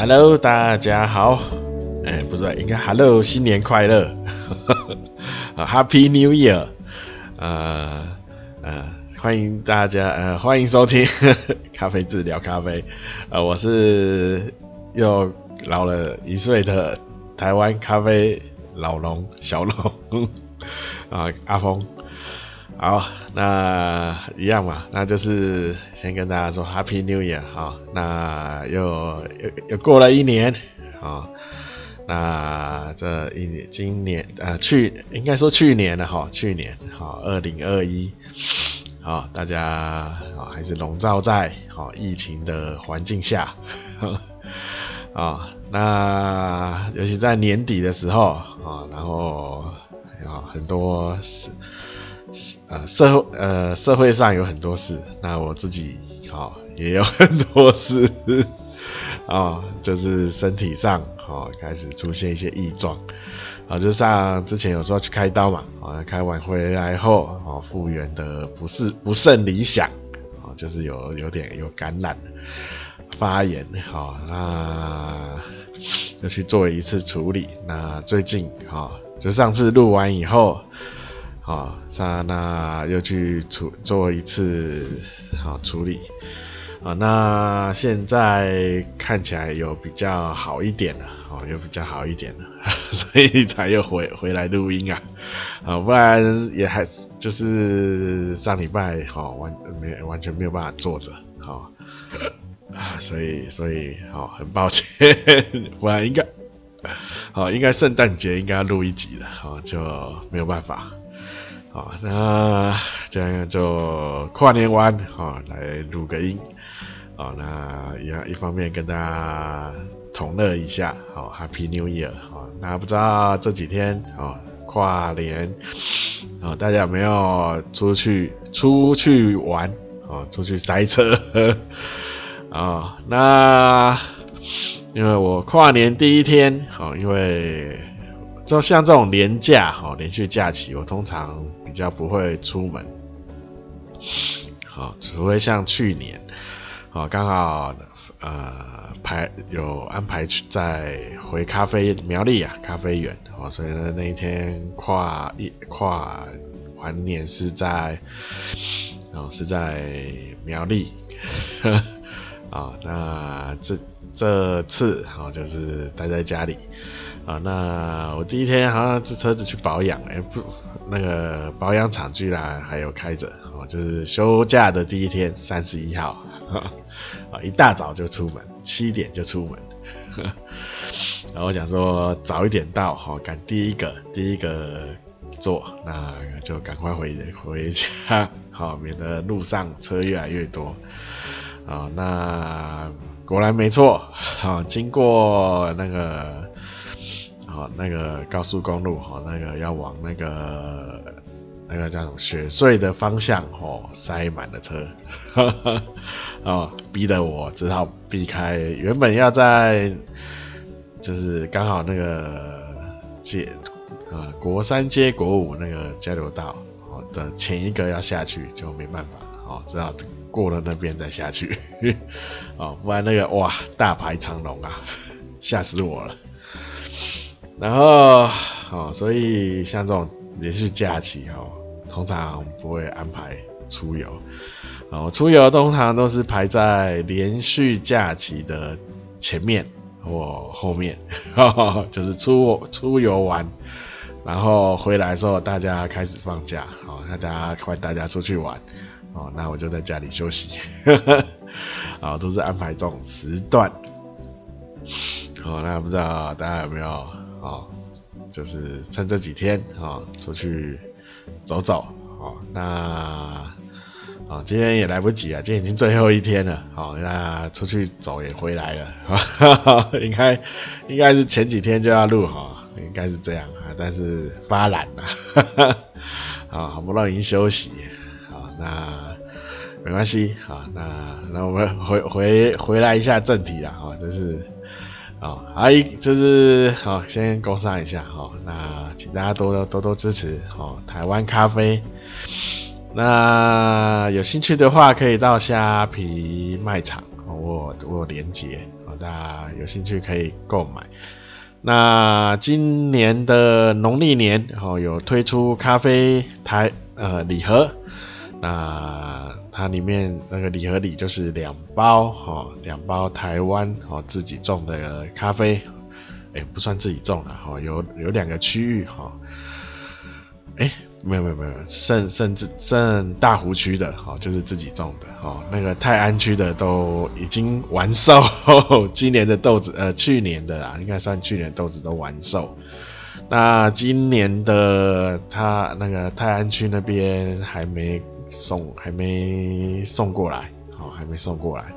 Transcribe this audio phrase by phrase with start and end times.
[0.00, 1.40] Hello，大家好。
[2.06, 4.14] 哎，不是，应该 Hello，新年快乐。
[5.56, 6.68] 啊，Happy New Year。
[7.36, 8.06] 呃
[8.62, 8.84] 呃，
[9.18, 11.04] 欢迎大家，呃，欢迎收听
[11.74, 12.84] 咖啡志聊咖啡。
[13.28, 14.54] 呃，我是
[14.94, 15.32] 又
[15.64, 16.96] 老了一岁的
[17.36, 18.40] 台湾咖啡
[18.76, 20.28] 老龙小龙
[21.10, 21.82] 啊，阿峰。
[22.80, 23.02] 好，
[23.34, 30.54] 那一样嘛，那就是先跟大家说 Happy New Year 好，那又又又过了一年，
[31.00, 31.28] 好，
[32.06, 38.12] 那这一年今年呃去应该说去年了哈，去年好二零二一，
[39.02, 43.54] 好大家啊还是笼罩在好疫情的环境下，
[45.14, 48.34] 啊 那尤其在年底的时候
[48.64, 49.64] 啊，然后
[50.24, 51.50] 啊很多事。
[52.68, 55.98] 呃，社会呃社会上有很多事，那我自己
[56.30, 58.10] 哈、也有很多事
[59.26, 62.98] 啊、 就是身体上哈、开始出现一些异状
[63.66, 69.88] 啊，就像之前有说要去开刀嘛，啊、开完回来后啊，复、原的不是不甚理想
[70.42, 72.14] 啊、就是有有点有感染
[73.16, 75.40] 发炎，好、那
[76.20, 80.60] 就去做一次处理，那最近哈、就上次录完以后。
[81.48, 84.86] 啊，那那又去处做一次
[85.42, 85.98] 好处理，
[86.84, 92.44] 啊，那现在看起来有比较好一点了，哦，有比较好一点了，
[92.92, 95.02] 所以才又回回来录音啊，
[95.64, 96.84] 啊，不然也还
[97.18, 99.50] 就是上礼拜好完
[99.80, 101.10] 没完全没有办法坐着，
[101.40, 101.72] 好，
[102.74, 105.16] 啊，所以所以好很抱歉，
[105.80, 106.26] 不然应该
[107.32, 109.80] 好应该圣诞节应该要录一集的，好就
[110.30, 110.92] 没有办法。
[111.70, 112.74] 好，那
[113.10, 116.38] 这样就跨年完，好来录个音，
[117.14, 119.72] 好，那一一方面跟大家
[120.14, 125.54] 同乐一下，好，Happy New Year，好，那不知道这几天，好跨年，
[126.40, 129.70] 好大家有没有出去出去玩，
[130.08, 131.20] 好出去塞车，
[132.50, 133.96] 啊，那
[134.94, 137.78] 因为我跨年第一天，好，因为。
[138.48, 142.86] 就像这种连假哈，连续假期，我通常比较不会出门，
[144.66, 146.18] 好，除非像去年，
[146.88, 147.76] 好，刚好
[148.20, 148.54] 呃
[149.02, 156.26] 排有安排去在回咖啡苗栗啊咖啡园，哦，所以呢那一天跨一跨
[156.76, 158.00] 完年是在
[159.12, 160.06] 哦是在
[160.46, 160.94] 苗栗，
[162.48, 163.76] 啊， 那这
[164.14, 166.56] 这次好就是待在家里。
[167.28, 170.42] 啊，那我第一天好像这车子去保养，哎、不，
[170.88, 176.24] 那个保养厂居然还有开着，哦，就是休假的第一天，三十一号，
[177.30, 179.58] 啊，一大早就出门，七点就出门，
[181.34, 184.88] 然后我想说早一点到，好赶第一个第一个
[185.38, 187.14] 坐，那就赶快回
[187.44, 190.74] 回家，好，免得路上车越来越多，
[191.66, 192.90] 啊，那
[193.26, 194.02] 果然没错，
[194.40, 196.48] 啊，经过那个。
[197.58, 201.02] 好，那个高速公路，哈，那个要往那个
[201.66, 204.86] 那个叫什么雪隧的方向，哦，塞满了车，
[205.32, 205.82] 哈哈
[206.44, 208.56] 哦，逼得我只好避开。
[208.58, 209.92] 原本要在，
[211.00, 212.64] 就是刚好那个
[213.22, 213.48] 街，
[214.12, 216.54] 呃，国三接国五那个交流道，
[216.88, 219.92] 哦的前一个要下去，就没办法，哦，只好
[220.30, 221.58] 过了那边再下去，
[222.56, 224.80] 哦，不然那个哇，大排长龙啊，
[225.40, 226.14] 吓死我了。
[227.60, 228.28] 然后，
[228.70, 230.08] 哦，所以像这种
[230.38, 231.50] 连续假期，哦，
[231.88, 233.36] 通常不会安排
[233.68, 234.22] 出游，
[234.90, 238.78] 哦，出游通常都是排在连续假期的
[239.18, 239.66] 前面
[240.04, 240.96] 或后面，
[241.34, 243.44] 呵 呵就是出出游玩，
[244.24, 248.60] 然后回来的时候大家开始放假，哦，那大家欢迎大家出去玩，
[249.14, 251.24] 哦，那我就在家里休息，呵 呵
[252.00, 253.68] 哦，都是安排这种时段，
[255.44, 257.04] 哦，那不知道大家有没有？
[257.40, 257.68] 哦，
[258.30, 260.78] 就是趁这几天啊、哦，出去
[261.44, 261.86] 走走。
[262.18, 263.56] 哦，那啊、
[264.28, 266.64] 哦，今天也来不及啊，今天已经最后一天了。
[266.74, 268.94] 好、哦，那出去走也回来了。
[269.06, 270.40] 哈哈，应该
[270.88, 275.02] 应该是前几天就要录哈、哦，应该是这样啊，但是发懒了。
[275.34, 275.76] 哈哈，
[276.50, 277.70] 啊，好不容易休息。
[278.28, 279.16] 好，那
[279.84, 280.34] 没关系。
[280.44, 284.44] 好，那那我们回回回来一下正题啊，哈，就是。
[285.20, 291.82] 哦，还就是，好，先工商一下，好，那请大家多多多多支持，好，台湾咖啡。
[292.94, 298.60] 那有兴趣的话，可以到虾皮卖场，我我有连结，
[298.98, 300.82] 大家有兴趣可以购买。
[301.60, 307.70] 那今年的农历年哦，有推出咖啡台呃礼盒，
[308.40, 315.60] 那它里面那个礼盒里就是两包哈，两包台湾哦自己种的咖啡，
[316.32, 319.10] 哎不算自己种的哈，有有两个区域哈，
[320.58, 320.70] 哎。
[321.04, 325.40] 没有没有没有，剩甚至剩大湖区的哦，就是自己种的哦。
[325.48, 328.20] 那个泰安区的都已经完售，
[328.92, 332.58] 今年的豆子呃，去年的啊，应该算去年豆子都完售。
[333.30, 341.74] 那今年的他那个泰安区那边还没送，还没送过来，哦，还没送过来，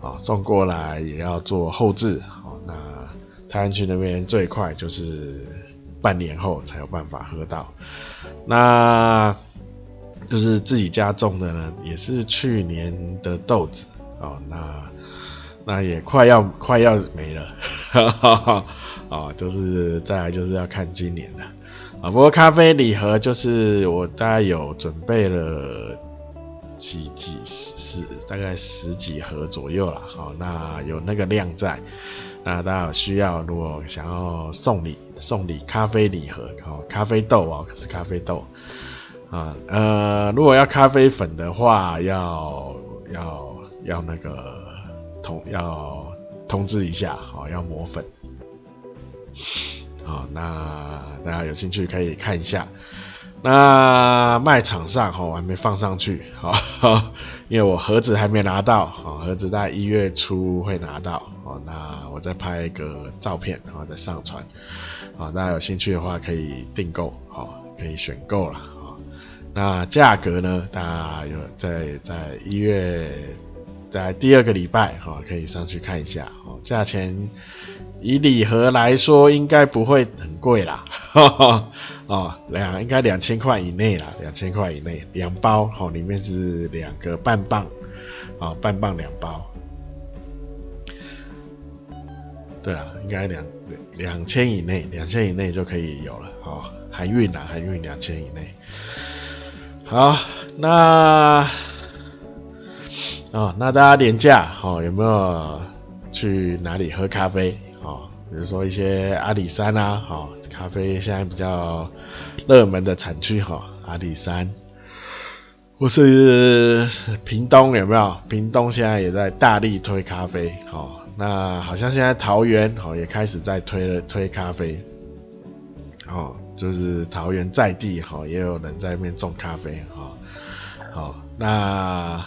[0.00, 2.58] 哦，送过来也要做后置，哦。
[2.66, 2.74] 那
[3.48, 5.44] 泰安区那边最快就是。
[6.02, 7.72] 半年后才有办法喝到，
[8.44, 9.34] 那
[10.28, 13.88] 就是自己家种的呢，也是去年的豆子
[14.20, 14.88] 哦，那
[15.64, 17.48] 那也快要快要没了，
[17.90, 18.64] 哈哈哈，
[19.08, 21.44] 啊，就是再来就是要看今年了
[22.00, 22.10] 啊。
[22.10, 25.98] 不过咖啡礼盒就是我大概有准备了
[26.78, 31.78] 几几十十大概十几盒左右了，好，那有那个量在。
[32.44, 38.44] 那大家有需要，如果想要送礼，送礼咖啡礼盒，哦，咖啡豆哦，可是咖啡豆
[39.30, 42.72] 啊，呃，如果要咖啡粉的话，要
[43.12, 44.64] 要要那个
[45.24, 46.06] 通要
[46.46, 48.04] 通知一下，好，要磨粉，
[50.06, 52.68] 好，那大家有兴趣可以看一下。
[53.42, 57.12] 那卖场上哈，我还没放上去，哈，
[57.48, 64.42] 因为我盒子还没拿到，哈，盒子在一月初会拿到，哦，那我再拍一个照片，然后再上传，
[65.18, 68.96] 啊，大家有兴趣的话可以订购，好，可以选购了，啊，
[69.52, 73.10] 那价格呢，大家有在在一月
[73.90, 77.28] 在第二个礼拜，哈，可以上去看一下，哦，价钱。
[78.02, 80.84] 以礼盒来说，应该不会很贵啦，
[82.06, 87.66] 哦，两应该两千块以内啦，两千块以内，两包，哦，里面是两个半磅，
[88.38, 89.50] 啊，半磅两包，
[92.62, 93.44] 对啊，应该两
[93.96, 98.54] 两千以内，两千以内就可以有了，哦，含运啦，含运两千以内，
[99.84, 100.14] 好，
[100.58, 101.48] 那，
[103.36, 105.60] 哦，那大家年假，哦，有没有
[106.10, 107.60] 去哪里喝咖啡？
[107.82, 111.90] 哦，比如说一些阿里山啊，哦，咖啡现在比较
[112.48, 114.50] 热门的产区哈，阿里山，
[115.78, 116.88] 或是
[117.26, 118.16] 屏东有没有？
[118.26, 124.82] 屏东现在也在大力推咖啡，哦，那好像现在桃园哦也开始在推了推咖啡，
[126.10, 130.10] 哦，就是桃园在地哈也有人在那边种咖啡，哈，
[130.90, 132.24] 好，那。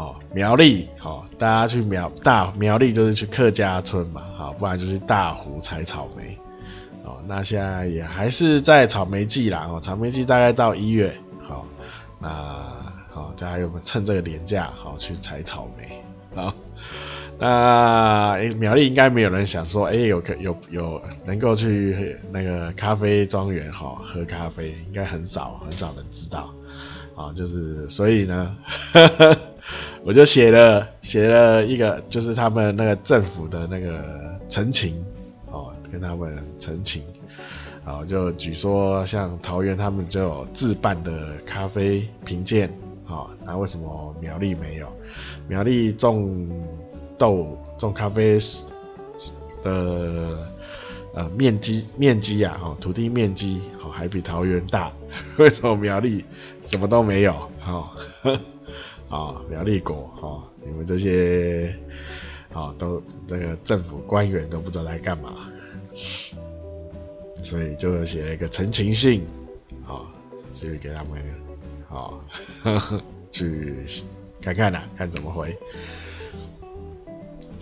[0.00, 6.38] 哦，苗栗好，大家去苗大苗栗就是去客家村嘛，好，不然就去大湖采草莓。
[7.04, 11.66] 哦，那现在也还是在草莓季啦，哦，草莓季大概到一月，好，
[12.18, 12.28] 那
[13.10, 16.02] 好，大家有没有趁这个年假好去采草莓？
[16.34, 16.54] 好，
[17.38, 26.54] 那苗栗应该没有人想说，哎，有可有有能够去那个咖啡庄园哈喝咖啡，应该很少很少人知道，
[27.14, 28.56] 啊，就是所以呢。
[28.94, 29.36] 呵 呵
[30.02, 34.02] 我就写了写了一个，就是他们那个政府的那个
[34.48, 35.04] 陈情，
[35.50, 37.02] 哦，跟他们陈情，
[37.84, 42.72] 哦，就举说像桃园他们就自办的咖啡评鉴，
[43.06, 44.90] 哦，那为什么苗栗没有？
[45.46, 46.48] 苗栗种
[47.18, 48.38] 豆种咖啡
[49.62, 50.48] 的
[51.14, 54.90] 呃面积面积啊，哦，土地面积哦还比桃园大，
[55.36, 56.24] 为什么苗栗
[56.62, 57.34] 什么都没有？
[57.66, 57.90] 哦
[59.10, 61.76] 啊、哦，苗栗国哈、哦，你们这些
[62.52, 65.34] 啊、哦、都这个政府官员都不知道在干嘛，
[67.42, 69.26] 所以就写了一个陈情信，
[69.84, 70.06] 啊、哦，
[70.52, 71.20] 去给他们，
[71.88, 72.22] 好、
[72.62, 73.02] 哦，
[73.32, 73.84] 去
[74.40, 75.58] 看看呐、啊，看怎么回。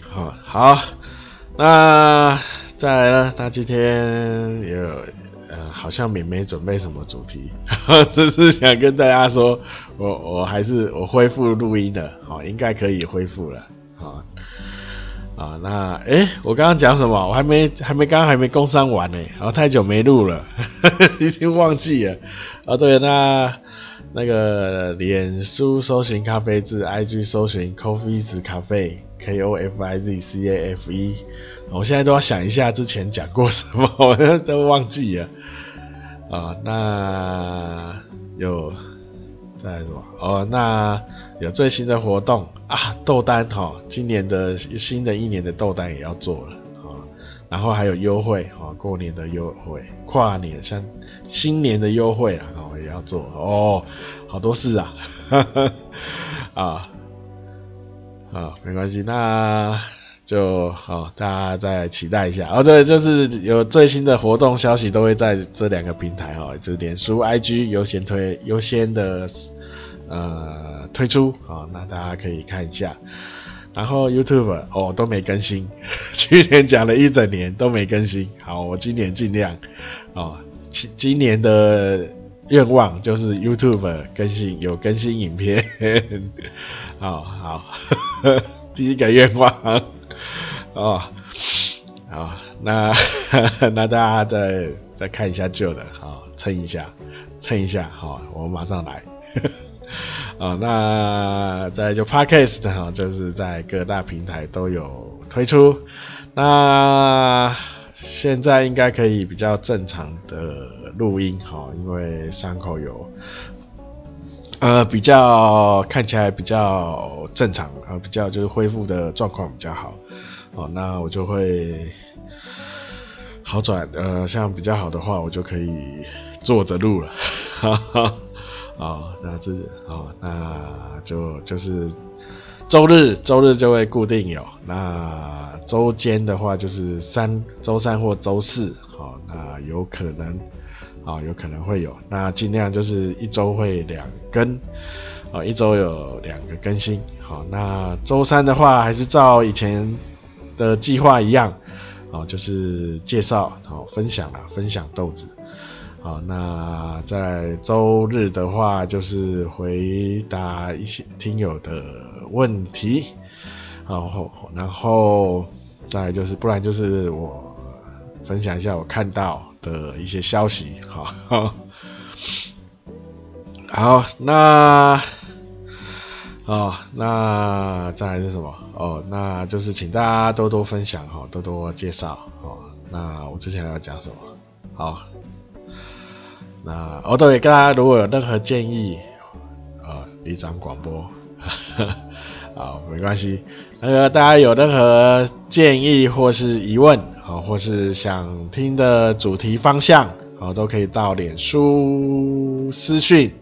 [0.00, 0.78] 好、哦，好，
[1.56, 2.38] 那
[2.76, 3.34] 再来呢？
[3.38, 5.04] 那今天也有。
[5.50, 7.50] 呃，好像也没准备什么主题，
[8.12, 9.58] 只是想跟大家说，
[9.98, 14.22] 我我还是我恢复录音了，好，应该可以恢复了，好，
[15.36, 17.28] 啊，那诶、我刚刚讲什么？
[17.28, 20.44] 我还没还没刚刚还没工商完呢，然后太久没录了，
[21.18, 22.16] 已经忘记了。
[22.64, 23.52] 啊，对，那
[24.12, 31.16] 那个脸书搜寻咖啡字，IG 搜寻 Coffee's Cafe，K O F I Z C A F E。
[31.70, 35.28] 我现在都要想一下之前讲过什么，我都忘记了。
[36.30, 38.00] 啊，那
[38.38, 38.72] 有
[39.58, 40.02] 再来什么？
[40.20, 41.02] 哦，那
[41.40, 47.02] 有最新的活动啊，豆单哈，今年的新的一年的豆单也要做了啊，
[47.50, 50.82] 然后还有优惠哈，过年的优惠，跨年像
[51.26, 53.84] 新年的优惠啊，也要做哦，
[54.28, 54.94] 好多事啊，
[56.54, 56.88] 啊
[58.32, 59.76] 啊，没关系，那。
[60.28, 62.46] 就好，大家再期待一下。
[62.52, 69.26] 哦，对，就是有最新的活动消息都会在这两个平台哈，就是脸书、IG 优先推优先的
[70.06, 72.94] 呃推出啊，那大家可以看一下。
[73.72, 75.66] 然后 YouTube 哦都没更新，
[76.12, 78.28] 去年讲了一整年都没更新。
[78.42, 79.56] 好，我今年尽量
[80.12, 80.36] 哦，
[80.68, 82.06] 今今年的
[82.50, 85.64] 愿望就是 YouTube 更新有更新影片。
[86.98, 87.64] 好 好，
[88.78, 89.52] 第一个愿望。
[90.72, 91.02] 哦，
[92.08, 92.32] 好，
[92.62, 92.92] 那
[93.74, 96.88] 那大家再再看一下旧的，好，撑一下，
[97.38, 99.02] 撑一下，好，我马上来。
[100.38, 105.80] 哦，那再就 Podcast 哈，就是在各大平台都有推出。
[106.36, 107.56] 那
[107.92, 110.38] 现在应该可以比较正常的
[110.96, 113.10] 录音，哈，因为伤口有
[114.60, 119.94] 呃比较看起来比较正常，呃，比较就是恢复的状况比较好。
[120.54, 121.90] 哦，那我就会
[123.44, 125.70] 好转，呃，像比较好的话，我就可以
[126.40, 127.10] 坐着录了，
[127.60, 128.12] 哈哈。
[128.78, 131.90] 哦，那这是哦，那就就是
[132.68, 140.38] 周日，周日就会固定有，那周间的话就是三周三或周四，好，那有可能，
[141.04, 144.58] 啊，有可能会有，那尽量就是一周会两更，
[145.32, 149.96] 啊，一周有两个更新，好，那周三的话还是照以前。
[150.58, 151.56] 的计划一样，
[152.10, 155.28] 哦，就是介绍，哦，分享啦，分享豆子，
[156.02, 161.80] 好，那在周日的话，就是回答一些听友的
[162.32, 163.12] 问题，
[163.86, 165.46] 然后，然后
[165.86, 167.56] 再就是，不然就是我
[168.24, 171.04] 分享一下我看到的一些消息，好，
[173.68, 175.00] 好，那。
[176.46, 178.54] 哦，那再来是什么？
[178.72, 182.56] 哦，那就是请大家多多分享哈，多多介绍哦。
[182.88, 184.16] 那我之前要讲什么？
[184.72, 184.98] 好，
[186.64, 188.98] 那哦对，大家如果有任何建议，
[189.84, 191.04] 啊，里长广播，
[192.58, 193.40] 好，没关系。
[193.80, 200.10] 那个大家有任何建议或是疑问，好，或是想听的主题方向，
[200.40, 203.32] 好，都可以到脸书私讯。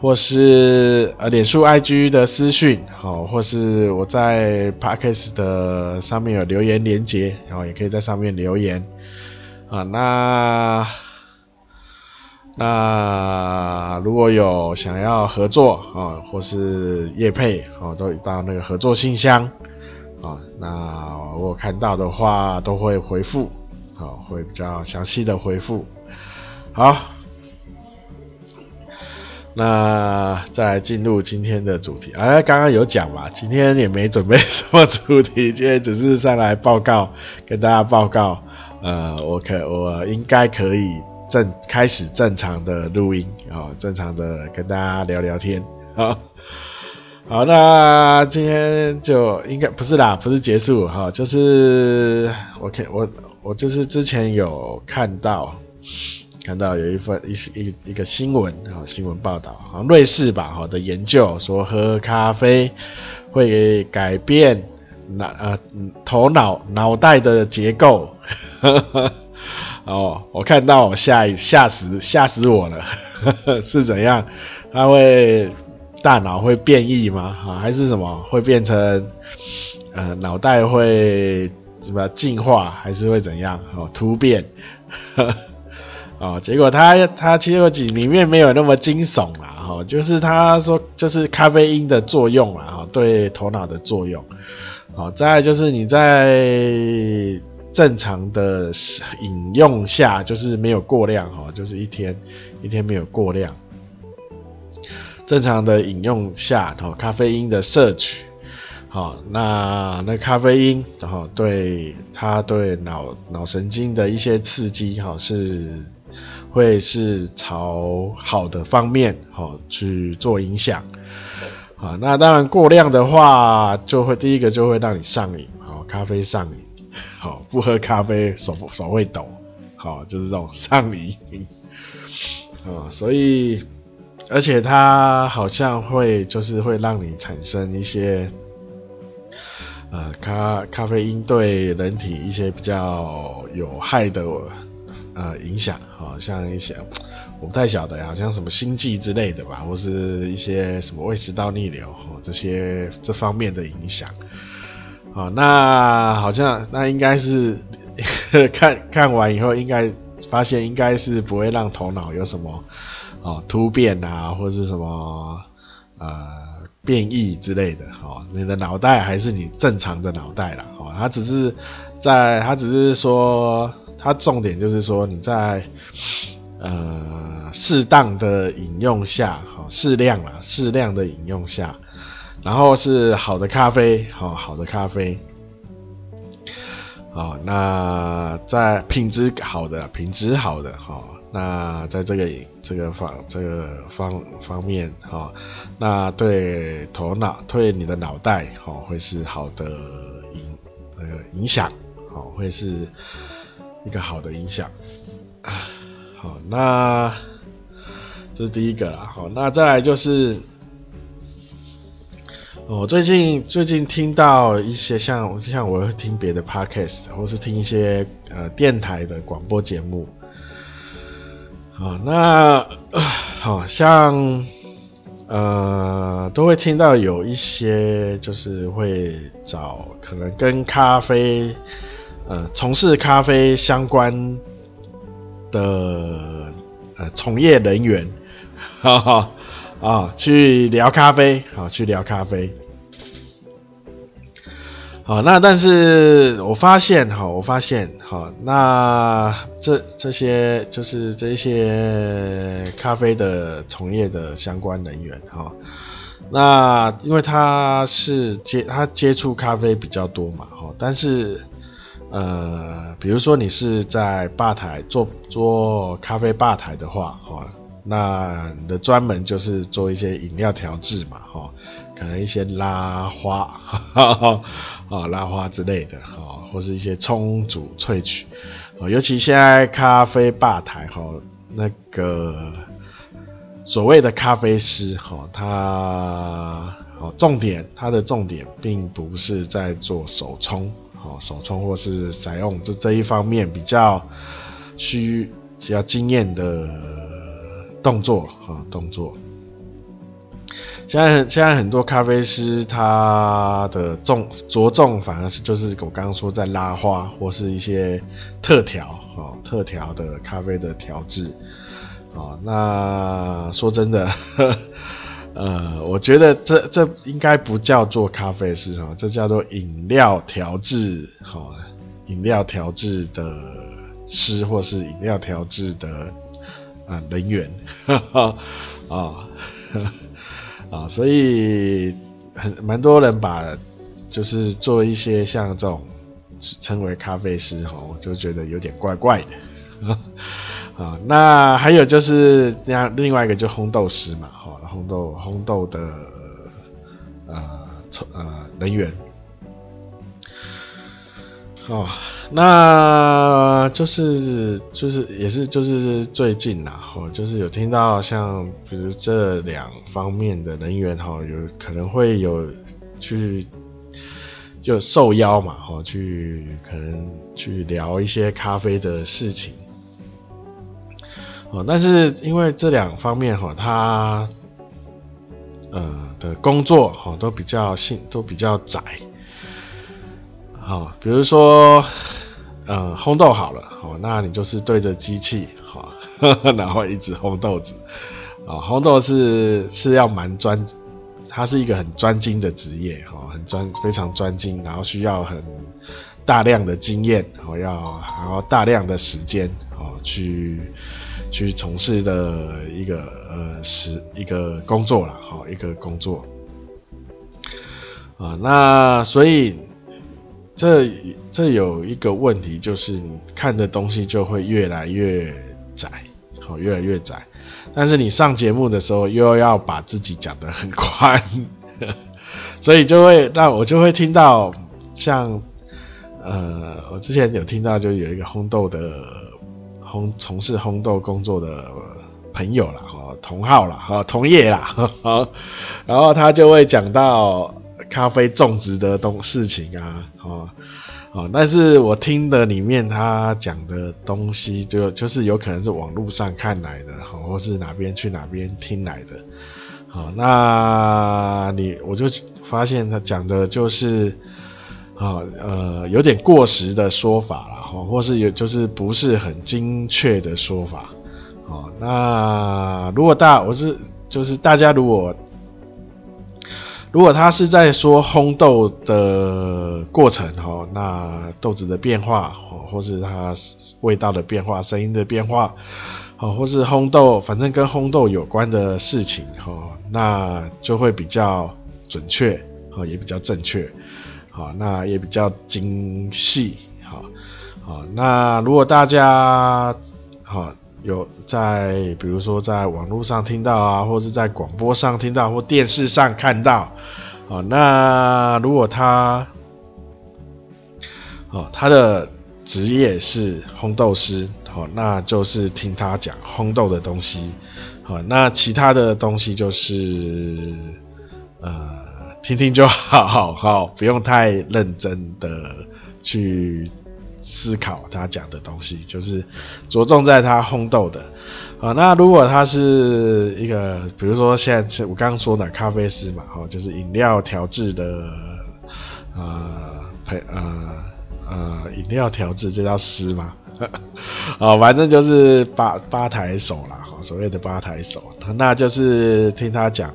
[0.00, 8.82] 或是呃，脸书 IG 的私讯，好，或是我在 Podcast 的上面有留言连接，然后也可以在上面留言
[9.68, 9.82] 啊。
[9.82, 10.86] 那
[12.56, 19.44] 那如果有想要合作啊，或是业配，哦，都到那个合作信箱
[20.22, 20.38] 啊。
[20.58, 23.50] 那我看到的话都会回复，
[23.94, 25.86] 好，会比较详细的回复。
[26.72, 26.96] 好。
[29.52, 37.10] 那再进入今天的主题，哎，刚刚有讲嘛，今天也没准备什么主题， 今天只是上来报告，
[37.46, 38.40] 跟大家报告，
[38.80, 45.64] 呃，我可我应该可以正开始正常的录音啊，正常的跟大家聊聊天
[45.96, 46.18] 啊，
[47.28, 53.08] 好，那今天就应该不是啦，不是结束哈，就是我看我
[53.42, 55.54] 我就是之前有看到。
[56.42, 62.72] 看到有一份一一一个新闻啊，新闻报道，好像瑞士吧，好的研究说喝咖啡
[63.30, 64.66] 会改变
[65.06, 65.58] 脑呃
[66.02, 68.16] 头脑脑袋的结构。
[69.90, 72.84] 哦，我看到我吓吓死吓死我了，
[73.60, 74.24] 是怎样？
[74.72, 75.50] 它会
[76.00, 77.36] 大脑会变异吗？
[77.44, 79.10] 啊，还是什么会变成
[79.92, 83.58] 呃脑袋会怎么进化，还是会怎样？
[83.76, 84.44] 哦，突变。
[86.18, 94.24] 哦，结果他他其实里面没有那么惊悚啦，哈，就是他说就是咖啡因的作用啦，哈，对头脑的作用，
[94.94, 97.40] 好，再就是你在
[97.72, 98.72] 正常的
[99.22, 102.20] 饮用下，就是没有过量，哈，就是一天
[102.62, 103.56] 一天没有过量，
[105.26, 108.24] 正常的饮用下，哈，咖啡因的摄取，
[108.88, 115.70] 好，那那咖啡因，然后对它对脑脑神经的一些刺激，哈，是。
[116.52, 120.82] 会是朝好的方面好去做影响，
[121.76, 126.56] 啊，那当然过量的话，就会第一个就会让你上瘾，好，咖啡上瘾，
[127.18, 129.28] 好，不喝咖啡手手会抖，
[129.76, 131.16] 好，就是这种上瘾，
[132.64, 133.64] 啊，所以
[134.28, 138.30] 而且它好像会就是会让你产生一些，
[139.90, 144.24] 呃，咖咖啡因对人体一些比较有害的
[145.14, 146.76] 呃影响，好像一些
[147.40, 154.08] 我不太晓得，好像什么心悸之类的吧，或是一些什么胃食道逆流这些这方面的影响。
[155.12, 157.58] 好，那好像那应该是
[158.52, 159.92] 看看完以后，应该
[160.30, 162.64] 发现应该是不会让头脑有什么。
[163.22, 165.42] 哦，突变啊，或是什么
[165.98, 166.26] 呃
[166.82, 171.54] 变异之类的，哦，你的脑袋还是你正常的脑袋啦，哦，它只是
[171.98, 175.62] 在，它只是说，它重点就是说你在
[176.58, 181.76] 呃适当的饮用下，哦，适量啦，适量的饮用下，
[182.42, 185.18] 然后是好的咖啡，哦，好的咖啡，
[187.12, 191.04] 哦，那在品质好的，品质好的，哈，哦。
[191.32, 192.28] 那在这个
[192.60, 195.34] 这个方这个方方面哈、哦，
[195.78, 199.64] 那对头脑对你的脑袋哈、哦、会是好的
[200.34, 200.58] 影
[200.96, 201.04] 呃
[201.34, 201.72] 影响，
[202.12, 202.88] 好、哦、会是
[203.86, 204.68] 一个好的影响。
[206.16, 207.14] 好，那
[208.34, 209.04] 这是第一个啦。
[209.04, 210.40] 好，那再来就是，
[212.72, 220.08] 我、最近最近听到一些像像我会听别的 podcast 或是听一些呃电台的广播节目。
[221.76, 224.46] 啊，那好像
[225.26, 231.52] 呃都会听到有一些就是会找可能跟咖啡
[232.28, 234.38] 呃从事咖啡相关
[235.50, 236.52] 的
[236.96, 238.06] 呃从业人员，
[238.80, 239.30] 哈 哈
[239.80, 242.54] 啊去聊咖啡，好去聊咖啡。
[245.02, 255.50] 好，那但是我发现哈，我发现哈，那这这些就是这些咖啡的从业的相关人员哈，
[256.30, 261.40] 那因为他是接他接触咖啡比较多嘛哈，但是
[262.10, 267.48] 呃，比如说你是在吧台做做咖啡吧台的话哈，
[267.84, 271.50] 那你的专门就是做一些饮料调制嘛哈。
[271.96, 273.44] 可能一些拉花，
[273.92, 274.42] 哈哈
[274.88, 278.24] 啊，拉花之类的，哈，或是一些冲煮萃取，
[278.78, 281.02] 哦尤其现在咖啡吧台，哈，
[281.50, 282.54] 那个
[283.64, 286.74] 所谓的咖啡师，哈，他，
[287.18, 290.72] 重点，他的重点并不是在做手冲，
[291.04, 294.02] 哦手冲或是采用这这一方面比较
[294.78, 296.66] 需比较经验的
[297.82, 299.14] 动作，啊，动作。
[300.88, 308.02] 现在现在很多咖啡师，他的重着重反而是就是我刚刚说在拉花或是一些
[308.42, 311.30] 特调哦，特调的咖啡的调制
[312.14, 312.36] 哦。
[312.42, 314.10] 那说真的，
[315.34, 321.54] 呃，我觉得这这应该不叫做咖啡师哦，这叫做饮料调制哦，
[322.06, 323.32] 饮料调制的
[324.08, 326.12] 师或是饮料调制的
[326.90, 327.50] 啊人员
[328.12, 328.36] 啊。
[330.70, 331.96] 啊，所以
[332.34, 333.56] 很蛮多人把
[334.08, 335.82] 就是做一些像这种
[336.40, 339.96] 称为咖啡师哈，我就觉得有点怪怪的
[340.84, 340.98] 啊。
[341.06, 345.78] 那还有就是这样，另外一个就烘豆师嘛，哈，烘豆烘豆的
[347.26, 347.68] 呃
[348.12, 348.92] 呃人员。
[351.68, 351.86] 哦，
[352.32, 362.48] 那就是就是也是就是最近呐，哦，就是有听到像比如这两方面的人员哈，有可能会有
[362.98, 363.46] 去
[364.60, 369.52] 就受邀嘛，哈，去可能去聊一些咖啡的事情。
[371.50, 374.28] 哦，但是因为这两方面哈，他
[375.70, 378.82] 呃的工作哈都比较性都比较窄。
[380.70, 381.84] 好，比如说，
[382.66, 385.92] 呃，烘豆好了，好，那你就是对着机器，好，
[386.56, 387.74] 然后一直烘豆子，
[388.46, 390.64] 啊，烘豆是是要蛮专，
[391.28, 395.42] 它是一个很专精的职业，哈，很专，非常专精，然后需要很
[396.24, 400.72] 大量的经验，哦，要然后大量的时间，哦，去
[401.32, 406.24] 去从事的一个呃是一个工作了，好，一个工作，
[408.18, 409.58] 啊，那所以。
[410.60, 410.90] 这
[411.30, 415.34] 这有一个问题，就是你看的东西就会越来越
[415.74, 415.90] 窄，
[416.38, 417.26] 好，越来越窄。
[417.72, 421.22] 但是你上节目的时候又要把自己讲得很宽，
[422.60, 424.52] 所以就会让我就会听到
[424.92, 425.40] 像
[426.22, 429.02] 呃，我之前有听到就有一个烘豆的
[429.82, 431.64] 烘从事烘豆工作的
[432.34, 434.58] 朋友啦，哈，同号啦，哈，同业啦，
[435.02, 435.26] 哈，
[435.86, 437.54] 然后他就会讲到
[437.90, 440.48] 咖啡种植的东事情啊，哦，
[441.12, 449.22] 哦，但是我听的里面他讲的东西就就是有可能是网络上看来的，哈，或是哪边去哪边听来的，
[449.88, 452.06] 好，那你我就
[452.42, 454.16] 发现他讲的就是。
[455.00, 460.90] 啊，呃，有点过时的说法了哈，或是有就是不是很精确的说法，
[461.48, 463.74] 哦，那如果大我是
[464.10, 465.16] 就是大家如果
[466.92, 472.32] 如果他是在说烘豆的过程哈，那豆子的变化，
[472.68, 473.32] 或是它
[473.80, 475.54] 味道的变化、声音的变化，
[476.16, 479.52] 好，或是烘豆，反正跟烘豆有关的事情哈，
[479.88, 481.54] 那就会比较
[481.88, 483.70] 准确，哈，也比较正确。
[484.30, 486.56] 好，那也比较精细。
[486.82, 487.02] 好，
[487.64, 489.74] 好，那如果大家
[490.24, 496.70] 好有在，比如说在网络上听到啊，或是在广播上听到，或电视上看到，
[497.28, 499.26] 好，那如果他，
[501.30, 502.08] 哦，他的
[502.44, 507.30] 职业是烘豆师，好，那就是听他讲烘豆的东西。
[507.82, 510.54] 好，那其他的东西就是，
[511.40, 511.80] 呃。
[512.22, 515.26] 听听就好，好，好，不用太认真的
[516.02, 516.70] 去
[517.20, 519.24] 思考他讲的东西，就是
[519.68, 521.00] 着重在他烘豆的
[521.60, 521.72] 啊。
[521.72, 527.84] 那如果他是一个，比如说现在我刚刚说的咖啡师嘛，哦，就是饮料调制的，
[529.16, 530.84] 呃，陪，呃，
[531.28, 533.34] 呃，饮料调制这叫师嘛，
[534.38, 538.02] 啊， 反正就是吧吧台手啦，所谓的吧台手，
[538.36, 539.94] 那就是听他讲。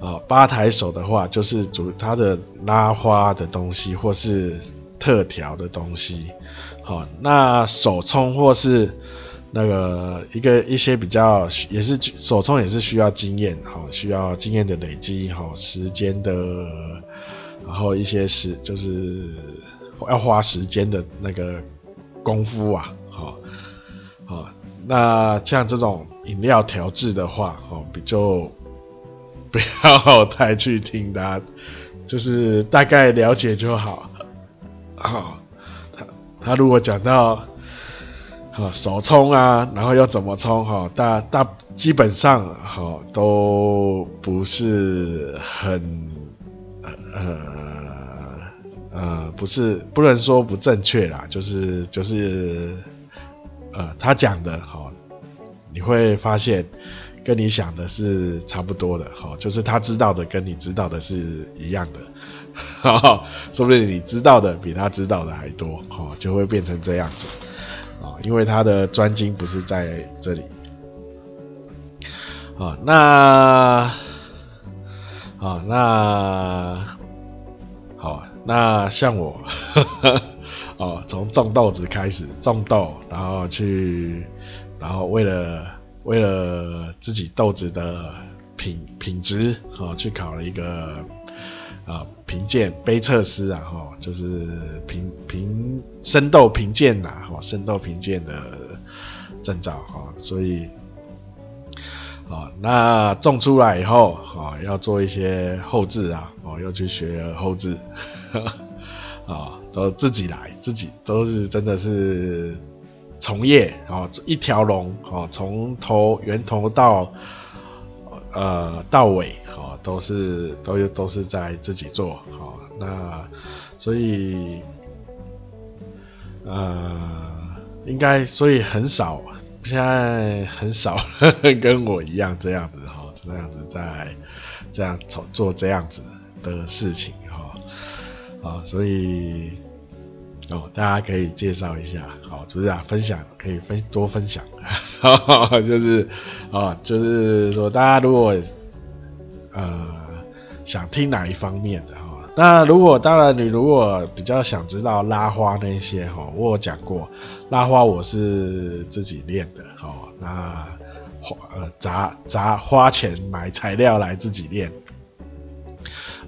[0.00, 4.60] 啊，吧台手的话就是主他的拉花的东西，或是
[5.04, 6.28] 特调的东西。
[6.82, 8.90] 好，那手冲或是
[9.50, 16.32] 那个一个一些比较也是手冲也是需要经验，好，需要经验的累积，好，时间的，
[17.66, 19.28] 然后一些时就是
[20.08, 21.62] 要花时间的那个
[22.22, 23.36] 功夫啊，好，
[24.24, 24.48] 好，
[24.86, 28.50] 那像这种饮料调制的话，好，比较。
[29.54, 31.40] 不要太去听它，
[32.08, 34.10] 就是大概了解就好。
[35.10, 35.38] 好，
[35.92, 36.06] 他
[36.40, 37.44] 他如果讲到，
[38.52, 46.10] 好手冲啊，然后要怎么冲哈，大大基本上哈都不是很
[47.12, 47.36] 呃
[48.92, 52.76] 呃不是不能说不正确啦，就是就是
[53.72, 54.90] 呃他讲的哈，
[55.72, 56.64] 你会发现。
[57.26, 62.00] 跟你想的是差不多的，哈，就是他知道的跟你知道的是一样的，
[62.54, 67.28] 哈， 说不定你知道的比他知道的还多，哈，就会变成这样子，
[68.02, 70.42] 啊，因为他的专精不是在这里，
[72.58, 73.90] 啊，那，
[75.40, 76.98] 啊，那，
[77.96, 79.40] 好，那像我，
[80.78, 84.26] 哦，从种豆子开始种豆，然后去，
[84.78, 85.74] 然后为了。
[86.04, 88.12] 为了自己豆子的
[88.58, 91.02] 品品质，哈，去考了一个
[91.86, 92.04] 啊
[92.44, 94.46] 评鉴杯测师啊，哈，就是
[94.86, 98.58] 评评生豆评鉴呐，哈，生豆评鉴的
[99.42, 100.68] 证照，哈，所以，
[102.28, 107.78] 啊，那种出来以后，哈，要做一些后置啊，哦，要去学后制，
[109.26, 112.54] 啊，都自己来，自己都是真的是。
[113.20, 117.10] 从业哦，一条龙哦，从头源头到
[118.34, 122.58] 呃到尾哦，都是都都是在自己做好。
[122.78, 123.26] 那
[123.78, 124.60] 所以
[126.44, 129.22] 呃，应该所以很少，
[129.62, 130.96] 现在很少
[131.62, 134.14] 跟我一样这样子哈，这样子在
[134.72, 136.02] 这样做做这样子
[136.42, 137.54] 的事情哈
[138.48, 139.52] 啊，所以。
[140.50, 142.82] 哦，大家可以介绍一下，好，是不是啊？
[142.86, 144.44] 分享可以分多分享，
[145.00, 145.16] 呵
[145.48, 146.06] 呵就是
[146.52, 148.36] 啊，就是说大家如果
[149.52, 149.86] 呃
[150.64, 157.08] 想听哪一方面的哈，那如果当然你如果比较想知道拉花那些哈，我有讲过
[157.48, 160.66] 拉花我是自己练的，哈，那
[161.22, 164.70] 花呃砸砸花钱买材料来自己练。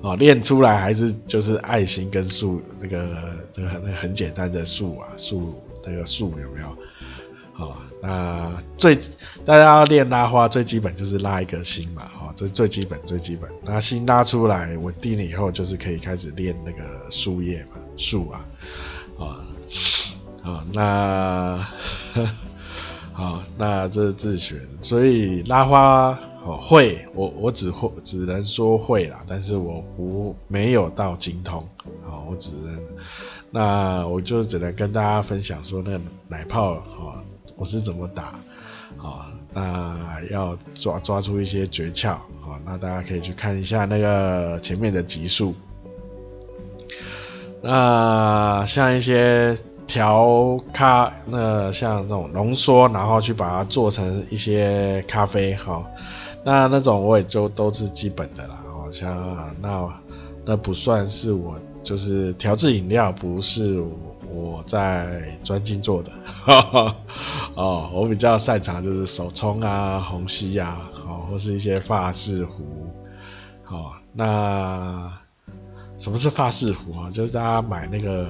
[0.01, 5.55] 哦，练出来还是就是爱心跟树那个那个很那个很简单的树啊，树
[5.85, 6.77] 那个树有没有？
[7.53, 8.95] 好、哦，那最
[9.45, 13.51] 大家要练拉花最基本就是拉一个心嘛，哦，这最基本最基本。
[13.65, 18.45] 那心拉出来稳定了以后，就是可以开始练那个树叶嘛，树啊，
[19.19, 19.27] 啊、哦，
[20.43, 21.67] 啊、哦，那。
[23.13, 31.69] 好， 那这是自学，所以拉花哦会，我我只会只能说会啦，但是我不没有到精通，
[32.09, 32.79] 好，我只能，
[33.51, 37.25] 那我就只能跟大家分享说那个奶泡哦，
[37.57, 38.39] 我是怎么打，
[38.97, 45.53] 好，那要抓抓出一些诀窍，好，那大家可以去看一下那个前面的集数。
[47.61, 55.85] 那像一些调咖，那像这种浓缩，然后去把它做成一些咖啡，哈，
[56.45, 59.89] 那那种我也就都是基本的啦，好像那
[60.45, 63.83] 那不算是我就是调制饮料，不是
[64.33, 66.97] 我在专精做的，哈哈，
[67.55, 72.65] 哦，我比较擅长就是手冲啊、虹吸啊，好，或是一些法式壶，
[73.63, 75.13] 好，那。
[75.99, 77.11] 什么是法式壶啊？
[77.11, 78.29] 就是大家买那个，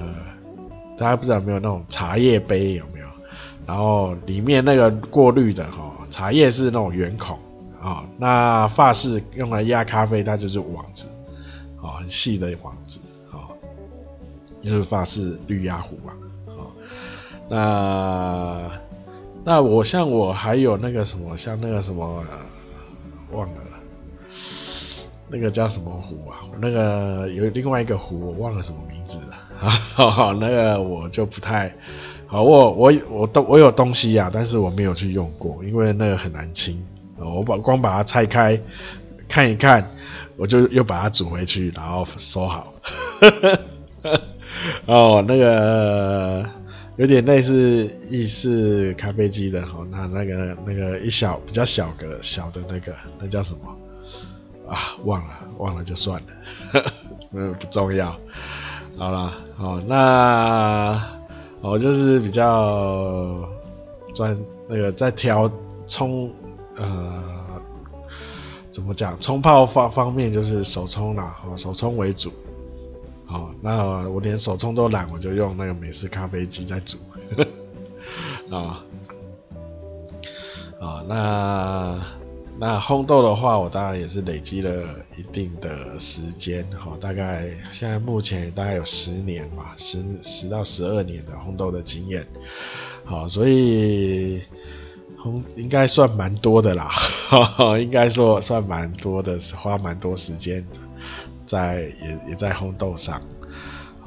[0.97, 3.07] 大家不知道有没有那种茶叶杯有没有？
[3.65, 7.37] 然后里面那个过滤的哈，茶叶是那种圆孔
[7.81, 8.05] 啊。
[8.17, 11.07] 那发式用来压咖啡，它就是网子
[11.81, 13.51] 啊，很细的网子啊，
[14.61, 16.15] 就是发式滤压壶吧。
[16.47, 16.71] 啊，
[17.49, 18.71] 那
[19.43, 22.23] 那我像我还有那个什么，像那个什么，
[23.33, 23.55] 忘了。
[25.29, 26.39] 那个叫什么壶啊？
[26.61, 29.37] 那个有另外一个壶，我忘了什么名字了。
[29.57, 31.73] 好好，那个我就不太
[32.27, 32.43] 好。
[32.43, 36.81] 我我我都我有东西呀、啊，但是我没有去用过，因为那个很难清。
[37.17, 38.61] 我把光把它拆开
[39.27, 39.89] 看一看，
[40.37, 42.73] 我就又把它煮回去，然后收好。
[44.85, 46.47] 哦，那个
[46.95, 53.75] 有点类似意式咖啡机的哦，那那个那个一小比较小个小的那个，那叫什么？
[54.67, 56.27] 啊，忘了，忘了就算了，
[56.73, 56.91] 呵呵，
[57.31, 58.15] 嗯，不重要。
[58.97, 61.01] 好了，好，那
[61.61, 63.47] 我就是比较
[64.13, 65.49] 专那个在调
[65.85, 66.31] 冲，
[66.75, 67.23] 呃，
[68.71, 69.17] 怎么讲？
[69.21, 72.33] 冲泡方方面就是手冲啦，哦，手冲为主。
[73.25, 76.97] 好，那我连手冲都懒，我就用那个美式咖啡机在煮。
[78.51, 78.83] 啊，
[80.81, 82.01] 啊，那。
[82.59, 84.83] 那烘豆的话，我当然也是累积了
[85.15, 92.25] 一定的时间，哈，大概现在目前大概有十年吧，十十到十二年的烘豆的经验，
[93.05, 94.41] 好，所以
[95.21, 96.85] 烘应该算蛮多的啦，
[97.29, 100.65] 哈哈，应该说算蛮多的，花蛮多时间
[101.45, 103.21] 在也也在烘豆上，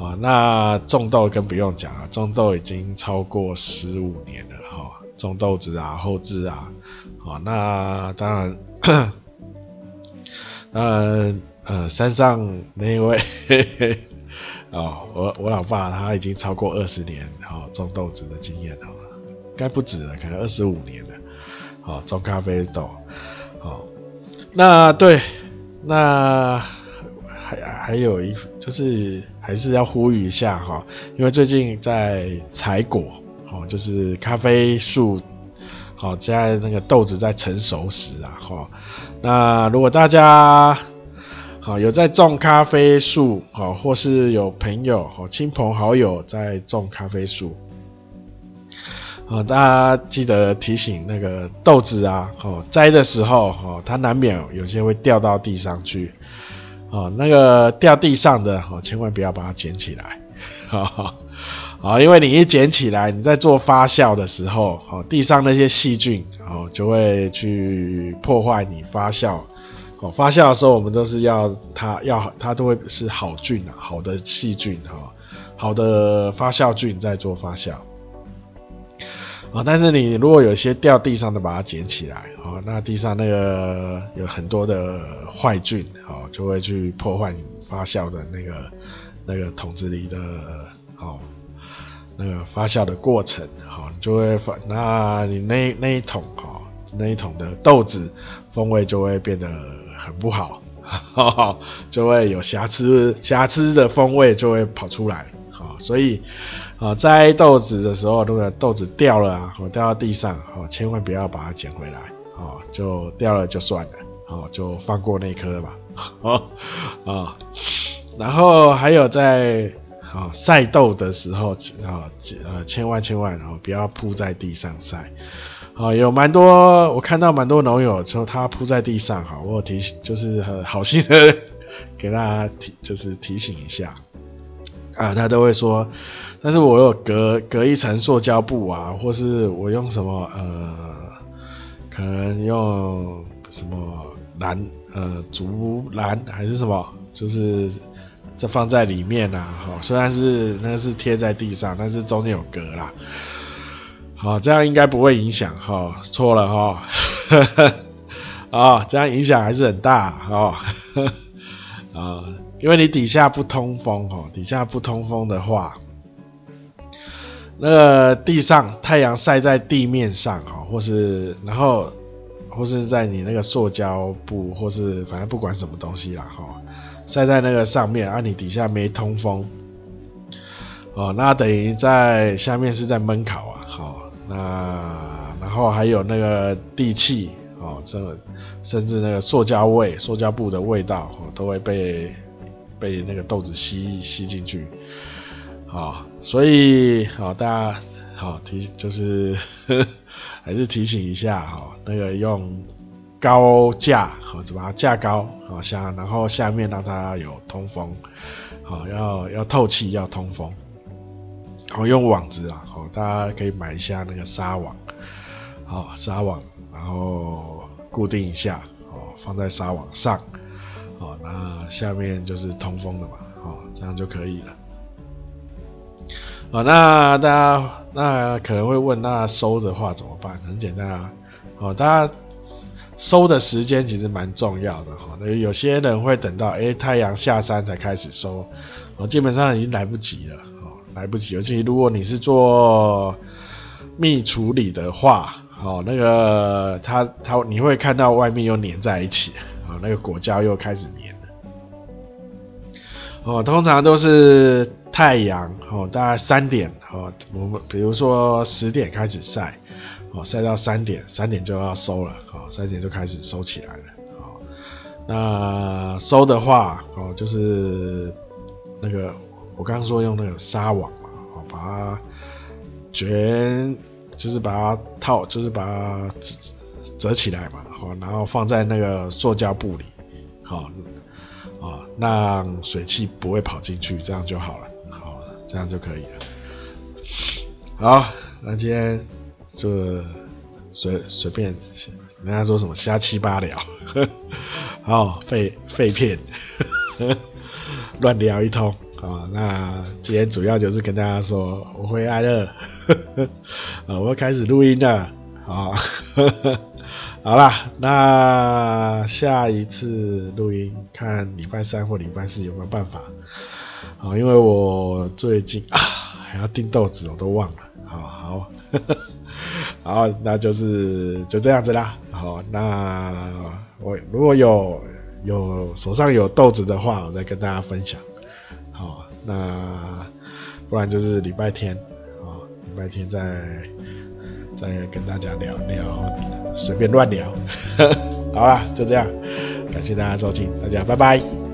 [0.03, 6.73] 啊，那种豆更不用讲了，种豆已经超过十五年了，哈，种豆子啊，后制啊。
[7.19, 8.59] 好，那当然，
[10.73, 13.99] 当然，呃，山上那位，嘿嘿，
[14.71, 18.87] 哦，我我老爸他已经超过二十年，哈，种豆子的经验了，
[19.55, 21.11] 该不止了，可能二十五年了，
[21.83, 22.89] 好，种咖啡豆，
[23.59, 23.85] 好，
[24.55, 25.21] 那对，
[25.83, 26.59] 那
[27.37, 33.03] 还还有一就是还是要呼吁一下哈，因为最近在采果，
[33.47, 35.19] 好，就是咖啡树。
[35.97, 38.71] 好，在那个豆子在成熟时啊，哈，
[39.21, 40.79] 那如果大家
[41.61, 47.55] 好有在种咖啡树，好，或是有朋友好亲朋好友在种咖啡树，
[49.27, 56.15] 哦，大家记得提醒那个豆子啊，好摘的时候，哈，它难免有些会掉到地上去，
[56.91, 60.21] 哦，那个掉地上的，哦，千万不要把它捡起来，
[60.69, 61.15] 哈哈。
[61.83, 69.39] 啊，因为你一捡起来，你在做发酵的时候，哦，地上那些细菌，哦，就会去破坏你发酵。
[70.01, 75.11] 哦，发酵的时候，我们都是要它要它都会是好菌啊，好的细菌哈，
[75.57, 77.73] 好的发酵菌在做发酵。
[79.53, 88.71] 啊，但是你如果有些掉地上的，把它捡起来，哦，那地上那个有很多的坏菌，哦，就会去破坏你发酵的那个
[89.27, 90.19] 那个桶子里的，
[90.99, 91.19] 哦。
[92.23, 96.61] 那个发酵的过程，哈，就会发，那你那那一桶哈，
[96.99, 98.13] 那一桶的豆子
[98.51, 99.49] 风味就会变得
[99.97, 101.59] 很不好，哈 哈，
[101.91, 106.21] 就会有瑕疵，瑕疵的风味就会跑出来，哈，所以
[106.81, 112.01] 啊，摘豆子的时候，如果豆子掉了啊，或掉到地上，哦，千万不要把它捡回来，
[112.37, 113.93] 哦，就掉了就算了，
[114.27, 115.79] 哦，就放过那颗吧，
[116.23, 116.43] 哦，
[117.05, 117.37] 啊，
[118.19, 119.71] 然后还有在。
[120.13, 121.53] 好，晒豆的时候，
[121.87, 122.11] 啊，
[122.45, 125.13] 呃，千万千万，哦，不要铺在地上晒。
[125.73, 131.37] 好，有蛮多，我看到蛮多农友说他铺在地上，哈，我提醒，就是很好心的
[131.97, 133.95] 给大家提，就是提醒一下。
[134.97, 135.87] 啊，他都会说，
[136.43, 140.75] 但是我有隔隔一层塑胶布啊，或是我用什么呃，
[141.89, 143.77] 可能用什么
[144.39, 147.71] 蓝呃竹篮还是什么，就是
[148.37, 152.93] 这放在里面啊，好，虽然是那是贴在地上，但是中间有隔啦，
[154.17, 156.83] 好，这样应该不会影响哈，错了哈，
[158.51, 160.61] 啊，这样影响还是很大哈，
[161.95, 162.25] 啊。
[162.61, 165.79] 因为你底下不通风哦，底下不通风的话，
[167.59, 171.91] 那个地上太阳晒在地面上哦，或是然后
[172.51, 176.45] 或是在你那个塑胶布，或是反正不管什么东西啦哈，
[177.07, 179.43] 晒在那个上面啊，你底下没通风
[180.93, 187.99] 哦，那等于在下面是在闷烤啊，好，那然后还有那个地气哦，这
[188.63, 192.15] 甚至那个塑胶味、塑胶布的味道哦，都会被。
[192.81, 194.67] 被那个豆子吸吸进去，
[195.67, 197.81] 好，所以好，大家
[198.15, 199.87] 好提就是呵
[200.43, 202.65] 还是提醒一下哈，那个用
[203.21, 207.95] 高架好，就把它架高好下，然后下面让它有通风，
[208.63, 210.51] 好，要要透气要通风，
[211.69, 214.75] 好，用网子啊，好，大家可以买一下那个纱网，
[215.67, 220.19] 好，纱网，然后固定一下，好，放在纱网上。
[221.01, 224.55] 好，那下面就是通风的嘛，好，这样就可以了。
[226.53, 230.39] 好，那大家那可能会问，那收的话怎么办？
[230.47, 231.13] 很简单啊，
[231.57, 232.13] 好，大家
[232.99, 235.17] 收的时间其实蛮重要的哈。
[235.19, 238.47] 那有些人会等到哎、太阳下山才开始收，
[238.99, 241.35] 哦基本上已经来不及了，哦，来不及。
[241.35, 243.17] 尤其如果你是做
[243.97, 249.33] 蜜处理的话，哦，那个它它你会看到外面又粘在一起。
[249.71, 251.21] 啊，那个果胶又开始黏了。
[253.23, 259.59] 哦，通常都是太阳哦，大概三点哦，我们比如说十点开始晒，
[260.13, 263.83] 哦，晒到三点，三点就要收了，哦，三点就开始收起来了。
[264.19, 264.41] 哦，
[265.07, 268.13] 那收的话，哦，就是
[268.81, 269.15] 那个
[269.57, 272.01] 我刚刚说用那个纱网嘛，哦，把它
[272.91, 273.77] 卷，
[274.17, 276.09] 就是把它套，就是把它
[277.01, 277.65] 折起来嘛。
[277.71, 279.85] 好，然后放在那个塑胶布里，
[280.45, 280.71] 好，
[281.61, 286.11] 啊，让水汽不会跑进去，这样就好了，好，这样就可以了。
[287.79, 289.01] 好，那今天
[289.51, 290.05] 就
[290.73, 291.57] 随随便，
[292.23, 293.59] 人家说什么瞎七八聊，
[294.85, 296.19] 好，废废片，
[298.03, 298.69] 乱聊一通，
[299.01, 302.55] 啊，那今天主要就是跟大家说，我回来了，
[303.89, 305.11] 啊，我要开始录音了，
[305.49, 305.71] 啊。
[307.23, 313.03] 好啦，那下一次录音看礼拜三或礼拜四有没有办法？
[313.99, 317.57] 好，因为我最近啊还要订豆子，我都忘了。
[317.85, 318.97] 好好呵呵
[319.83, 321.99] 好，那就是就这样子啦。
[322.11, 323.33] 好，那
[323.81, 324.83] 我如果有
[325.25, 328.01] 有手上有豆子的话，我再跟大家分享。
[328.73, 330.07] 好，那
[330.71, 331.77] 不然就是礼拜天，
[332.25, 333.69] 好，礼拜天再。
[334.61, 337.33] 再跟大家聊聊，随便乱聊，
[338.35, 339.07] 好啦，就这样，
[339.73, 341.50] 感谢大家收听，大家拜拜。